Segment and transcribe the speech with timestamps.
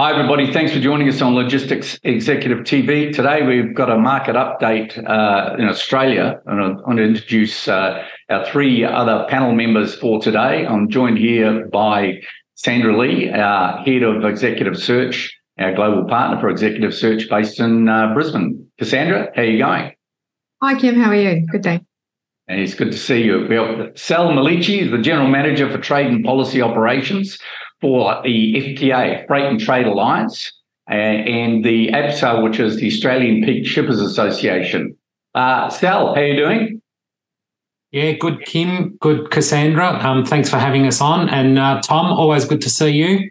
[0.00, 0.52] Hi, everybody.
[0.52, 3.12] Thanks for joining us on Logistics Executive TV.
[3.12, 8.04] Today, we've got a market update uh, in Australia, and I want to introduce uh,
[8.28, 10.64] our three other panel members for today.
[10.64, 12.20] I'm joined here by
[12.54, 17.88] Sandra Lee, our Head of Executive Search, our global partner for Executive Search based in
[17.88, 18.70] uh, Brisbane.
[18.78, 19.94] Cassandra, how are you going?
[20.62, 20.94] Hi, Kim.
[20.94, 21.44] How are you?
[21.50, 21.80] Good day.
[22.46, 23.48] And it's good to see you.
[23.50, 27.36] Well, Sal Milici is the General Manager for Trade and Policy Operations
[27.80, 30.52] for the FTA, Freight and Trade Alliance,
[30.86, 34.96] and the APSA, which is the Australian Peak Shippers Association.
[35.34, 36.82] Uh, Sal, how are you doing?
[37.90, 38.96] Yeah, good, Kim.
[39.00, 39.98] Good, Cassandra.
[40.04, 41.28] Um, thanks for having us on.
[41.28, 43.30] And uh, Tom, always good to see you.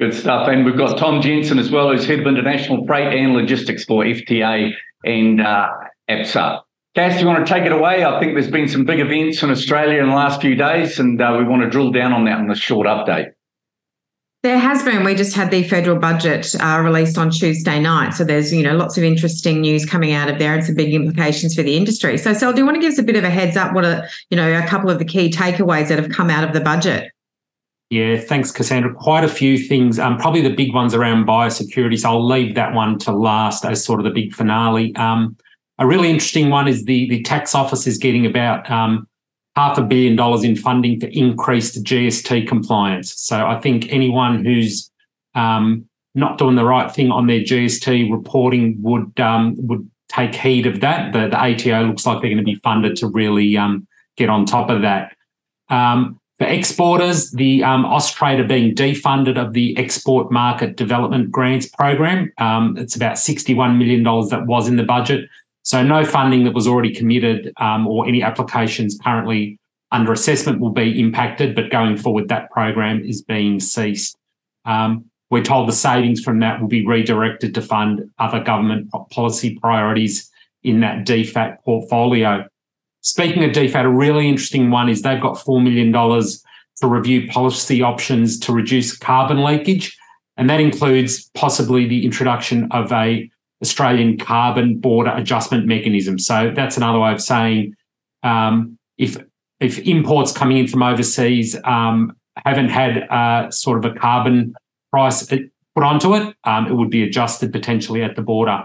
[0.00, 0.48] Good stuff.
[0.48, 4.04] And we've got Tom Jensen as well, who's Head of International Freight and Logistics for
[4.04, 4.72] FTA
[5.04, 5.68] and uh,
[6.08, 6.62] APSA.
[6.94, 8.04] Cass, you want to take it away?
[8.04, 11.20] I think there's been some big events in Australia in the last few days, and
[11.20, 13.32] uh, we want to drill down on that in a short update.
[14.42, 15.02] There has been.
[15.04, 18.74] We just had the federal budget uh, released on Tuesday night, so there's you know
[18.74, 22.18] lots of interesting news coming out of there and some big implications for the industry.
[22.18, 23.72] So, Sal, do you want to give us a bit of a heads up?
[23.72, 26.52] What are you know a couple of the key takeaways that have come out of
[26.52, 27.10] the budget?
[27.88, 28.92] Yeah, thanks, Cassandra.
[28.92, 29.98] Quite a few things.
[29.98, 31.98] Um, probably the big ones around biosecurity.
[32.00, 34.94] So I'll leave that one to last as sort of the big finale.
[34.96, 35.36] Um,
[35.78, 39.08] a really interesting one is the the tax office is getting about um,
[39.56, 43.14] half a billion dollars in funding to increase the GST compliance.
[43.16, 44.90] So I think anyone who's
[45.34, 50.66] um, not doing the right thing on their GST reporting would um, would take heed
[50.66, 51.12] of that.
[51.12, 53.86] The, the ATO looks like they're going to be funded to really um,
[54.16, 55.16] get on top of that.
[55.70, 61.66] Um, for exporters, the um, Austrade are being defunded of the Export Market Development Grants
[61.66, 62.32] Program.
[62.76, 65.28] It's about $61 million that was in the budget.
[65.62, 69.58] So no funding that was already committed um, or any applications currently
[69.92, 74.16] under assessment will be impacted, but going forward, that program is being ceased.
[74.64, 79.58] Um, we're told the savings from that will be redirected to fund other government policy
[79.58, 80.30] priorities
[80.62, 82.46] in that DFAT portfolio.
[83.02, 87.82] Speaking of DFAT, a really interesting one is they've got $4 million to review policy
[87.82, 89.96] options to reduce carbon leakage.
[90.36, 93.30] And that includes possibly the introduction of a
[93.62, 96.18] Australian carbon border adjustment mechanism.
[96.18, 97.74] So that's another way of saying
[98.22, 99.16] um, if
[99.60, 104.54] if imports coming in from overseas um, haven't had uh, sort of a carbon
[104.90, 108.64] price put onto it, um, it would be adjusted potentially at the border.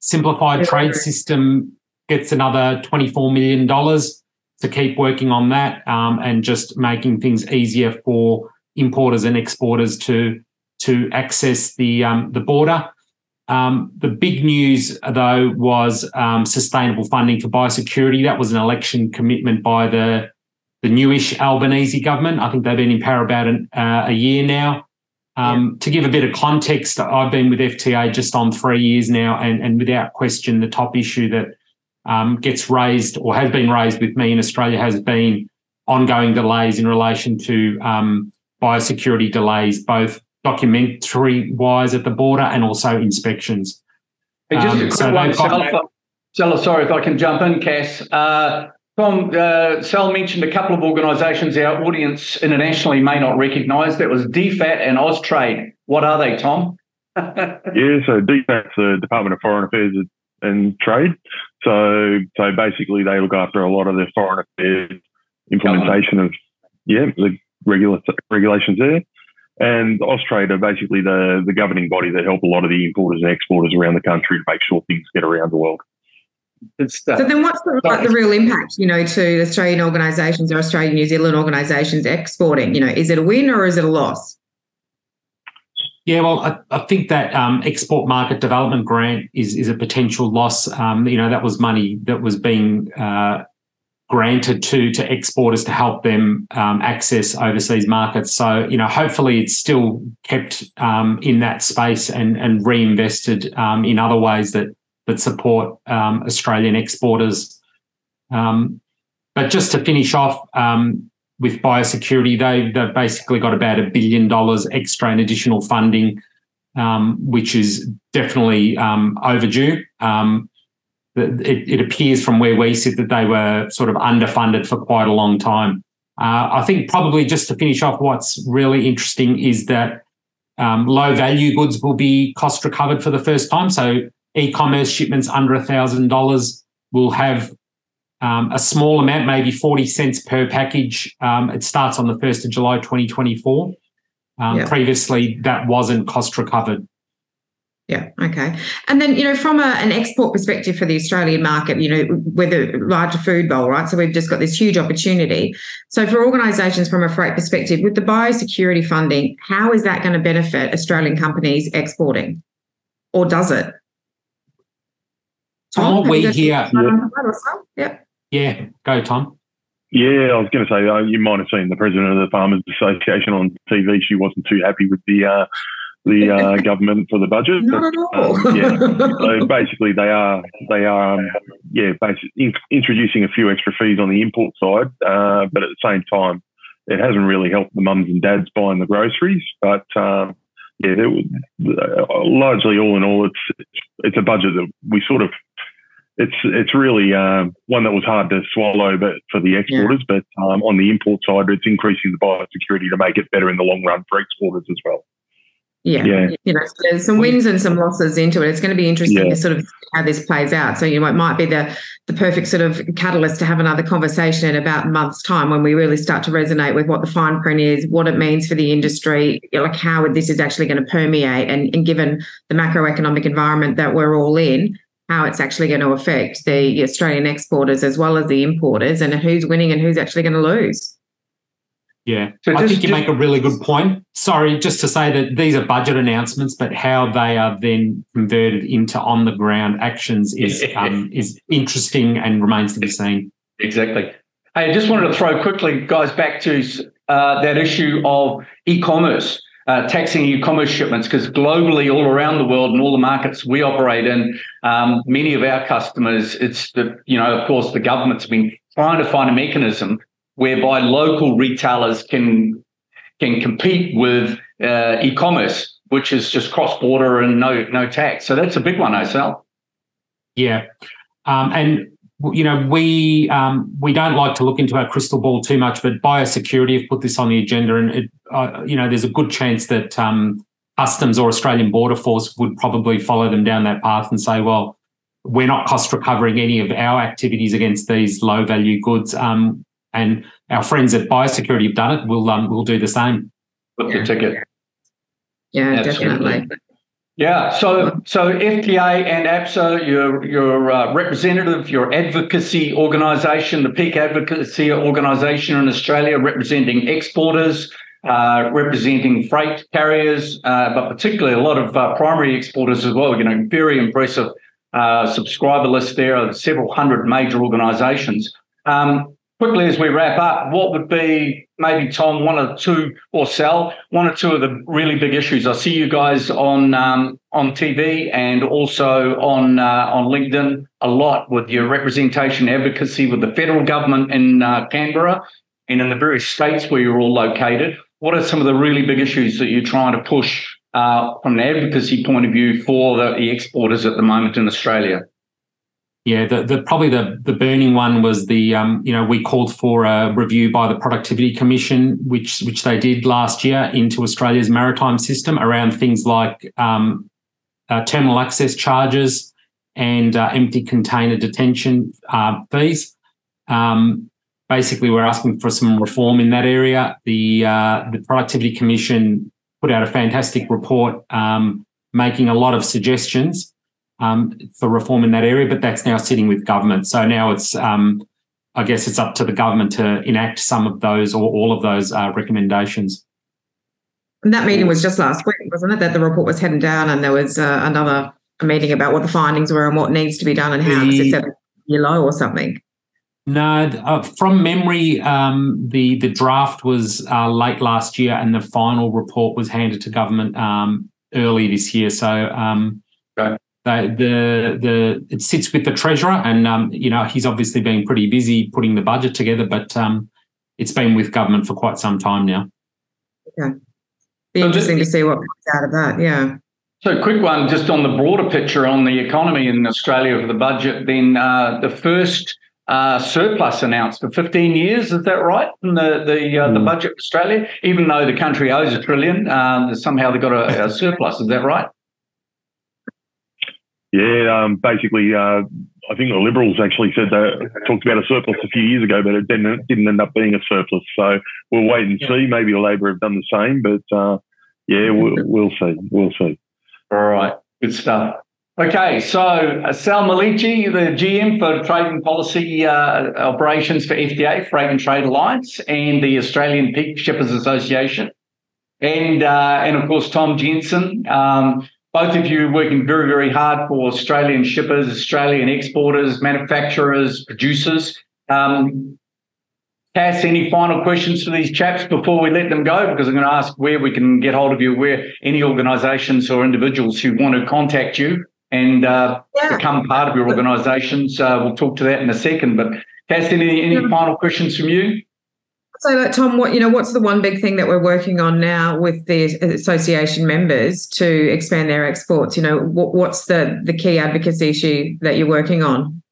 [0.00, 1.72] Simplified trade system
[2.08, 7.92] gets another $24 million to keep working on that um, and just making things easier
[8.04, 10.40] for importers and exporters to
[10.80, 12.88] to access the um, the border.
[13.50, 18.22] Um, the big news, though, was um, sustainable funding for biosecurity.
[18.22, 20.30] That was an election commitment by the
[20.82, 22.40] the newish Albanese government.
[22.40, 24.86] I think they've been in power about an, uh, a year now.
[25.36, 25.84] Um, yeah.
[25.84, 29.38] To give a bit of context, I've been with FTA just on three years now,
[29.38, 31.48] and, and without question, the top issue that
[32.06, 35.50] um, gets raised or has been raised with me in Australia has been
[35.86, 38.32] ongoing delays in relation to um,
[38.62, 43.82] biosecurity delays, both documentary wise at the border and also inspections.
[44.48, 45.82] Hey, just um, a quick so one,
[46.32, 48.06] Sal, sorry if I can jump in, Cass.
[48.10, 53.98] Uh, Tom, uh, Sal mentioned a couple of organisations our audience internationally may not recognise.
[53.98, 55.72] That was DFAT and Austrade.
[55.86, 56.76] What are they, Tom?
[57.16, 59.94] yeah, so DFAT's the Department of Foreign Affairs
[60.42, 61.12] and Trade.
[61.62, 65.00] So, so basically, they look after a lot of the foreign affairs
[65.50, 66.32] implementation of
[66.86, 67.36] yeah the
[67.66, 69.02] regula- regulations there.
[69.60, 73.20] And Austrade are basically the, the governing body that help a lot of the importers
[73.22, 75.82] and exporters around the country to make sure things get around the world.
[76.88, 80.94] So then what's the, like the real impact, you know, to Australian organisations or Australian
[80.94, 82.74] New Zealand organisations exporting?
[82.74, 84.38] You know, is it a win or is it a loss?
[86.06, 90.32] Yeah, well, I, I think that um, export market development grant is is a potential
[90.32, 90.68] loss.
[90.72, 93.44] Um, you know, that was money that was being uh,
[94.10, 98.34] granted to to exporters to help them um, access overseas markets.
[98.34, 103.84] So you know, hopefully, it's still kept um, in that space and and reinvested um,
[103.84, 104.66] in other ways that
[105.06, 107.58] that support um, Australian exporters.
[108.30, 108.80] Um,
[109.34, 111.08] but just to finish off um,
[111.38, 116.20] with biosecurity, they've, they've basically got about a billion dollars extra in additional funding,
[117.20, 119.82] which is definitely overdue.
[120.00, 120.49] Um,
[121.16, 125.08] it, it, appears from where we sit that they were sort of underfunded for quite
[125.08, 125.82] a long time.
[126.20, 130.02] Uh, I think probably just to finish off, what's really interesting is that
[130.58, 133.70] um, low value goods will be cost recovered for the first time.
[133.70, 134.02] So
[134.34, 137.52] e-commerce shipments under thousand dollars will have
[138.20, 141.16] um, a small amount, maybe 40 cents per package.
[141.20, 143.72] Um, it starts on the 1st of July 2024.
[144.38, 144.68] Um, Yeah.
[144.68, 146.86] Previously, that wasn't cost recovered.
[147.90, 148.10] Yeah.
[148.22, 148.56] Okay.
[148.86, 152.06] And then, you know, from a, an export perspective for the Australian market, you know,
[152.34, 153.88] with a larger food bowl, right?
[153.88, 155.52] So we've just got this huge opportunity.
[155.88, 160.12] So for organisations from a freight perspective, with the biosecurity funding, how is that going
[160.12, 162.44] to benefit Australian companies exporting,
[163.12, 163.74] or does it?
[165.74, 166.22] From what we you
[166.52, 166.70] got- hear,
[167.76, 167.98] Yeah.
[168.30, 169.36] yeah, go Tom.
[169.90, 172.28] Yeah, I was going to say uh, you might have seen the president of the
[172.30, 173.98] Farmers Association on TV.
[174.00, 175.46] She wasn't too happy with the uh,
[176.04, 177.62] the uh, government for the budget.
[177.62, 178.48] Not at all.
[178.48, 178.78] um, yeah.
[178.78, 181.28] So basically, they are they are um,
[181.72, 185.68] yeah basically in, introducing a few extra fees on the import side, uh, but at
[185.68, 186.42] the same time,
[186.86, 189.42] it hasn't really helped the mums and dads buying the groceries.
[189.60, 190.36] But um,
[190.78, 193.68] yeah, uh, largely all in all, it's
[193.98, 195.30] it's a budget that we sort of
[196.16, 200.04] it's it's really um, one that was hard to swallow, but for the exporters.
[200.06, 203.56] But um, on the import side, it's increasing the biosecurity to make it better in
[203.56, 205.04] the long run for exporters as well.
[205.82, 206.04] Yeah.
[206.04, 206.28] Yeah.
[206.44, 208.50] You know, there's some wins and some losses into it.
[208.50, 209.30] It's going to be interesting Yeah.
[209.30, 210.76] to sort of how this plays out.
[210.78, 211.74] So, you know, it might be the
[212.06, 215.62] the perfect sort of catalyst to have another conversation in about a month's time when
[215.62, 218.54] we really start to resonate with what the fine print is, what it means for
[218.54, 223.24] the industry, like how this is actually going to permeate and, and given the macroeconomic
[223.24, 224.76] environment that we're all in,
[225.08, 229.14] how it's actually going to affect the Australian exporters as well as the importers and
[229.14, 230.96] who's winning and who's actually going to lose.
[232.06, 234.02] Yeah, So I just- think you just- make a really good point.
[234.14, 238.64] Sorry, just to say that these are budget announcements, but how they are then converted
[238.64, 243.30] into on the ground actions is um, is interesting and remains to be seen.
[243.58, 244.12] Exactly.
[244.54, 246.62] Hey, I just wanted to throw quickly, guys, back to
[247.08, 252.72] uh, that issue of e-commerce, uh, taxing e-commerce shipments, because globally, all around the world,
[252.72, 257.18] and all the markets we operate in, um, many of our customers, it's the you
[257.18, 259.98] know, of course, the government's been trying to find a mechanism
[260.36, 262.62] whereby local retailers can
[263.18, 268.26] can compete with uh, e-commerce, which is just cross-border and no no tax.
[268.26, 269.42] So that's a big one, Osel.
[270.36, 270.66] Yeah,
[271.26, 271.86] um, and
[272.32, 275.82] you know we um, we don't like to look into our crystal ball too much,
[275.82, 279.08] but biosecurity have put this on the agenda, and it, uh, you know there's a
[279.08, 280.44] good chance that um,
[280.80, 284.78] customs or Australian Border Force would probably follow them down that path and say, well,
[285.24, 290.24] we're not cost recovering any of our activities against these low value goods, um, and
[290.50, 292.06] our friends at Biosecurity have done it.
[292.08, 293.30] We'll um, we'll do the same.
[293.76, 294.00] Flip Yeah.
[294.00, 294.44] the ticket.
[295.52, 296.18] Yeah, Absolutely.
[296.18, 296.56] definitely.
[297.16, 303.96] Yeah, so so FTA and APSA, your your uh, representative, your advocacy organisation, the peak
[303.96, 307.70] advocacy organisation in Australia, representing exporters,
[308.08, 313.14] uh, representing freight carriers, uh, but particularly a lot of uh, primary exporters as well.
[313.18, 314.28] You know, very impressive
[314.72, 318.32] uh, subscriber list there of several hundred major organisations.
[318.64, 323.26] Um, quickly as we wrap up, what would be maybe Tom one or two or
[323.26, 325.46] Sal one or two of the really big issues?
[325.46, 330.88] I see you guys on um, on TV and also on uh, on LinkedIn a
[330.88, 335.22] lot with your representation advocacy with the federal government in uh, Canberra
[335.68, 337.78] and in the various states where you're all located.
[338.00, 341.38] What are some of the really big issues that you're trying to push uh, from
[341.38, 345.00] an advocacy point of view for the, the exporters at the moment in Australia?
[346.06, 349.54] Yeah, the, the probably the the burning one was the um, you know we called
[349.54, 354.48] for a review by the Productivity Commission, which which they did last year into Australia's
[354.48, 357.10] maritime system around things like um,
[357.68, 359.34] uh, terminal access charges
[359.76, 362.96] and uh, empty container detention uh, fees.
[363.48, 364.10] Um,
[364.48, 366.96] basically, we're asking for some reform in that area.
[367.04, 372.64] The uh, the Productivity Commission put out a fantastic report, um, making a lot of
[372.64, 373.52] suggestions
[374.00, 376.86] um, for reform in that area, but that's now sitting with government.
[376.86, 378.02] So now it's, um,
[378.54, 381.62] I guess, it's up to the government to enact some of those or all of
[381.62, 383.04] those uh, recommendations.
[384.22, 385.78] And that meeting was just last week, wasn't it?
[385.80, 389.08] That the report was heading down, and there was uh, another meeting about what the
[389.08, 390.80] findings were and what needs to be done and how.
[390.80, 391.22] The- It's a
[391.66, 392.60] year low or something.
[393.26, 398.40] No, uh, from memory, um, the the draft was uh, late last year, and the
[398.40, 401.90] final report was handed to government um, early this year.
[401.90, 402.08] So.
[402.30, 402.82] Um,
[403.18, 403.36] Okay.
[403.64, 407.84] They- the the it sits with the treasurer, and um, you know he's obviously been
[407.84, 410.08] pretty busy putting the budget together, but um,
[410.58, 412.46] it's been with government for quite some time now.
[414.32, 416.00] Be So interesting to see what comes out of that.
[416.00, 416.36] Yeah.
[416.82, 420.34] So, quick one just on the broader picture on the economy in Australia for the
[420.34, 420.86] budget.
[420.86, 422.34] Then uh, the first
[422.68, 424.90] uh, surplus announced for 15 years.
[424.92, 425.48] Is that right?
[425.62, 426.64] In the the uh, the Mm.
[426.64, 430.64] budget for Australia, even though the country owes a trillion, um, somehow they got a,
[430.64, 431.20] a surplus.
[431.20, 431.66] Is that right?
[433.92, 435.42] Yeah, um, basically, uh,
[435.90, 439.02] I think the Liberals actually said they talked about a surplus a few years ago,
[439.02, 440.84] but it didn't didn't end up being a surplus.
[440.96, 441.18] So
[441.50, 442.08] we'll wait and Yeah.
[442.08, 442.26] see.
[442.28, 444.18] Maybe the Labor have done the same, but uh,
[444.68, 445.74] yeah, we'll, we'll see.
[445.90, 446.38] We'll see.
[446.92, 448.16] All right, good stuff.
[448.60, 454.48] Okay, so uh, Sal Milici, the GM for Trade and Policy uh, Operations for FTA,
[454.50, 458.10] Freight and Trade Alliance, and the Australian Peak Shippers Association,
[458.80, 461.06] and uh, and of course Tom Jensen.
[461.08, 467.98] Um, both of you working very, very hard for Australian shippers, Australian exporters, manufacturers, producers.
[468.28, 468.98] Um,
[469.96, 472.88] Cass, any final questions for these chaps before we let them go?
[472.92, 476.30] Because I'm going to ask where we can get hold of you, where any organisations
[476.30, 479.56] or individuals who want to contact you and uh, yeah.
[479.56, 481.20] become part of your organisations.
[481.20, 482.56] Uh, we'll talk to that in a second.
[482.56, 482.68] But
[483.08, 485.02] Cass, any, any final questions from you?
[485.80, 488.38] So, like Tom, what you know, what's the one big thing that we're working on
[488.38, 492.36] now with the association members to expand their exports?
[492.36, 496.02] You know, what, what's the the key advocacy issue that you're working on?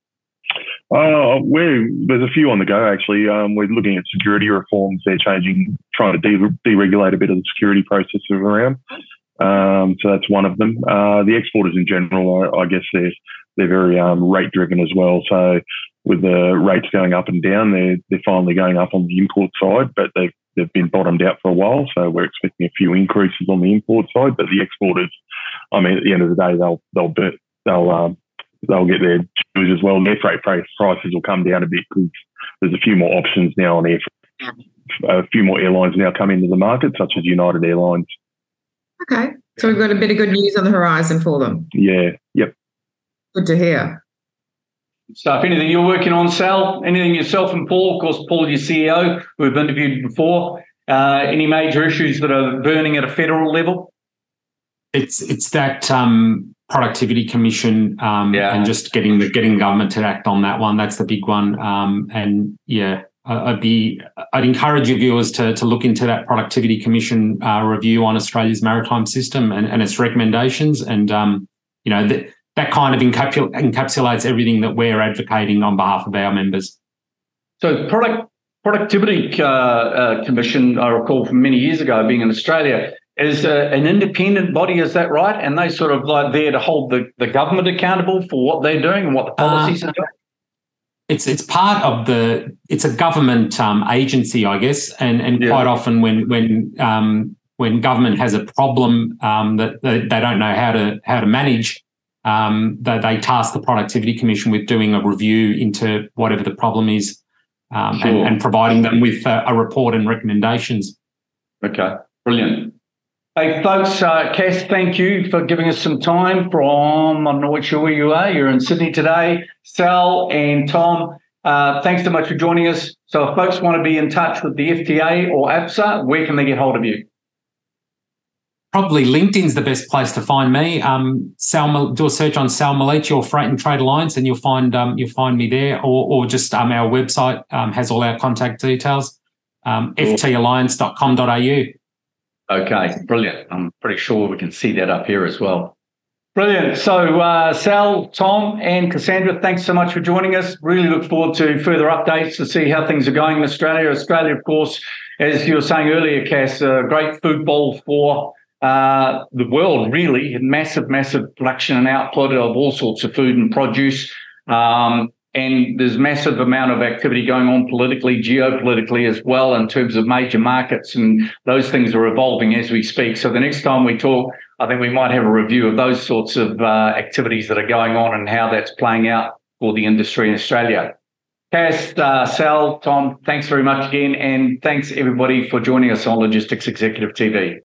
[0.91, 3.29] Uh, there's a few on the go actually.
[3.29, 5.03] Um, we're looking at security reforms.
[5.05, 8.77] They're changing, trying to de- deregulate a bit of the security processes around.
[9.39, 10.79] Um, so that's one of them.
[10.89, 13.13] Uh, the exporters in general, I, I guess they're
[13.59, 15.21] they're very um, rate driven as well.
[15.29, 15.61] So
[16.09, 19.51] with the rates going up and down, they're they're finally going up on the import
[19.61, 21.87] side, but they've they've been bottomed out for a while.
[21.95, 25.13] So we're expecting a few increases on the import side, but the exporters,
[25.71, 27.13] I mean, at the end of the day, they'll they'll
[27.67, 28.17] they'll um,
[28.67, 29.19] they'll get their
[29.55, 30.03] dues as well.
[30.03, 32.11] Their freight prices will come down a bit because
[32.61, 34.01] there's a few more options now on air.
[35.07, 38.07] A few more airlines now come into the market, such as United Airlines.
[39.03, 41.69] Okay, so we've got a bit of good news on the horizon for them.
[41.75, 42.13] Yeah.
[42.35, 42.55] Yep.
[43.35, 44.03] Good to hear.
[45.11, 49.25] If anything you're working on, Sal, anything yourself and Paul, of course, Paul, your CEO,
[49.39, 53.93] we've interviewed before, uh, any major issues that are burning at a federal level?
[54.93, 58.55] It's it's that um, productivity commission um, yeah.
[58.55, 60.77] and just getting the getting government to act on that one.
[60.77, 61.59] That's the big one.
[61.59, 64.01] Um, and yeah, I'd be
[64.33, 68.63] I'd encourage your viewers to to look into that productivity commission uh, review on Australia's
[68.63, 70.81] maritime system and, and its recommendations.
[70.81, 71.49] And um,
[71.85, 76.15] you know that that kind of encapsul- encapsulates everything that we're advocating on behalf of
[76.15, 76.77] our members.
[77.61, 78.29] So product
[78.65, 83.73] productivity uh, uh, commission, I recall from many years ago, being in Australia, is a,
[83.73, 85.37] an independent body, is that right?
[85.43, 88.83] And they sort of like there to hold the, the government accountable for what they're
[88.83, 90.09] doing and what the policies uh, are doing?
[91.09, 95.49] It's it's part of the it's a government um, agency, I guess, and and yeah.
[95.49, 100.55] quite often when when um, when government has a problem um, that, they don't know
[100.55, 101.83] how to how to manage,
[102.29, 106.89] um, they, they, task the productivity commission with doing a review into whatever the problem
[106.89, 107.19] is,
[107.75, 108.09] um, sure.
[108.09, 110.99] and, and, providing them with a, a report and recommendations.
[111.65, 111.95] Okay,
[112.25, 112.75] brilliant.
[113.35, 117.81] Hey, folks, uh, Cass, thank you for giving us some time from, I'm not sure
[117.81, 119.45] where you are, you're in Sydney today.
[119.63, 122.95] Sal and Tom, uh, thanks so much for joining us.
[123.07, 126.37] So if folks want to be in touch with the FTA or APSA, where can
[126.37, 127.07] they get hold of you?
[128.73, 130.83] Probably LinkedIn's the best place to find me.
[130.83, 134.37] Um, Sal, do a search on Sal Milici or Freight and Trade Alliance, and you'll
[134.37, 135.79] find um, you'll find me there.
[135.79, 139.19] Or, or just um, our website um, has all our contact details.
[139.65, 141.65] Um, ftalliance.com.au.
[142.51, 143.49] Okay, brilliant.
[143.51, 145.77] I'm pretty sure we can see that up here as well.
[146.35, 146.79] Brilliant.
[146.79, 150.57] So, uh, Sal, Tom, and Cassandra, thanks so much for joining us.
[150.63, 153.91] Really look forward to further updates to see how things are going in Australia.
[153.91, 154.81] Australia, of course,
[155.19, 160.37] as you were saying earlier, Cass, a great food bowl for uh, the world, really.
[160.41, 164.13] Massive, massive production and output of all sorts of food and produce.
[164.49, 169.95] Um, and there's massive amount of activity going on politically, geopolitically as well, in terms
[169.95, 173.17] of major markets, and those things are evolving as we speak.
[173.17, 176.05] So the next time we talk, I think we might have a review of those
[176.05, 179.85] sorts of uh, activities that are going on and how that's playing out for the
[179.85, 180.95] industry in Australia.
[181.53, 186.19] Cass, uh, Sal, Tom, thanks very much again, and thanks everybody for joining us on
[186.19, 187.59] Logistics Executive TV.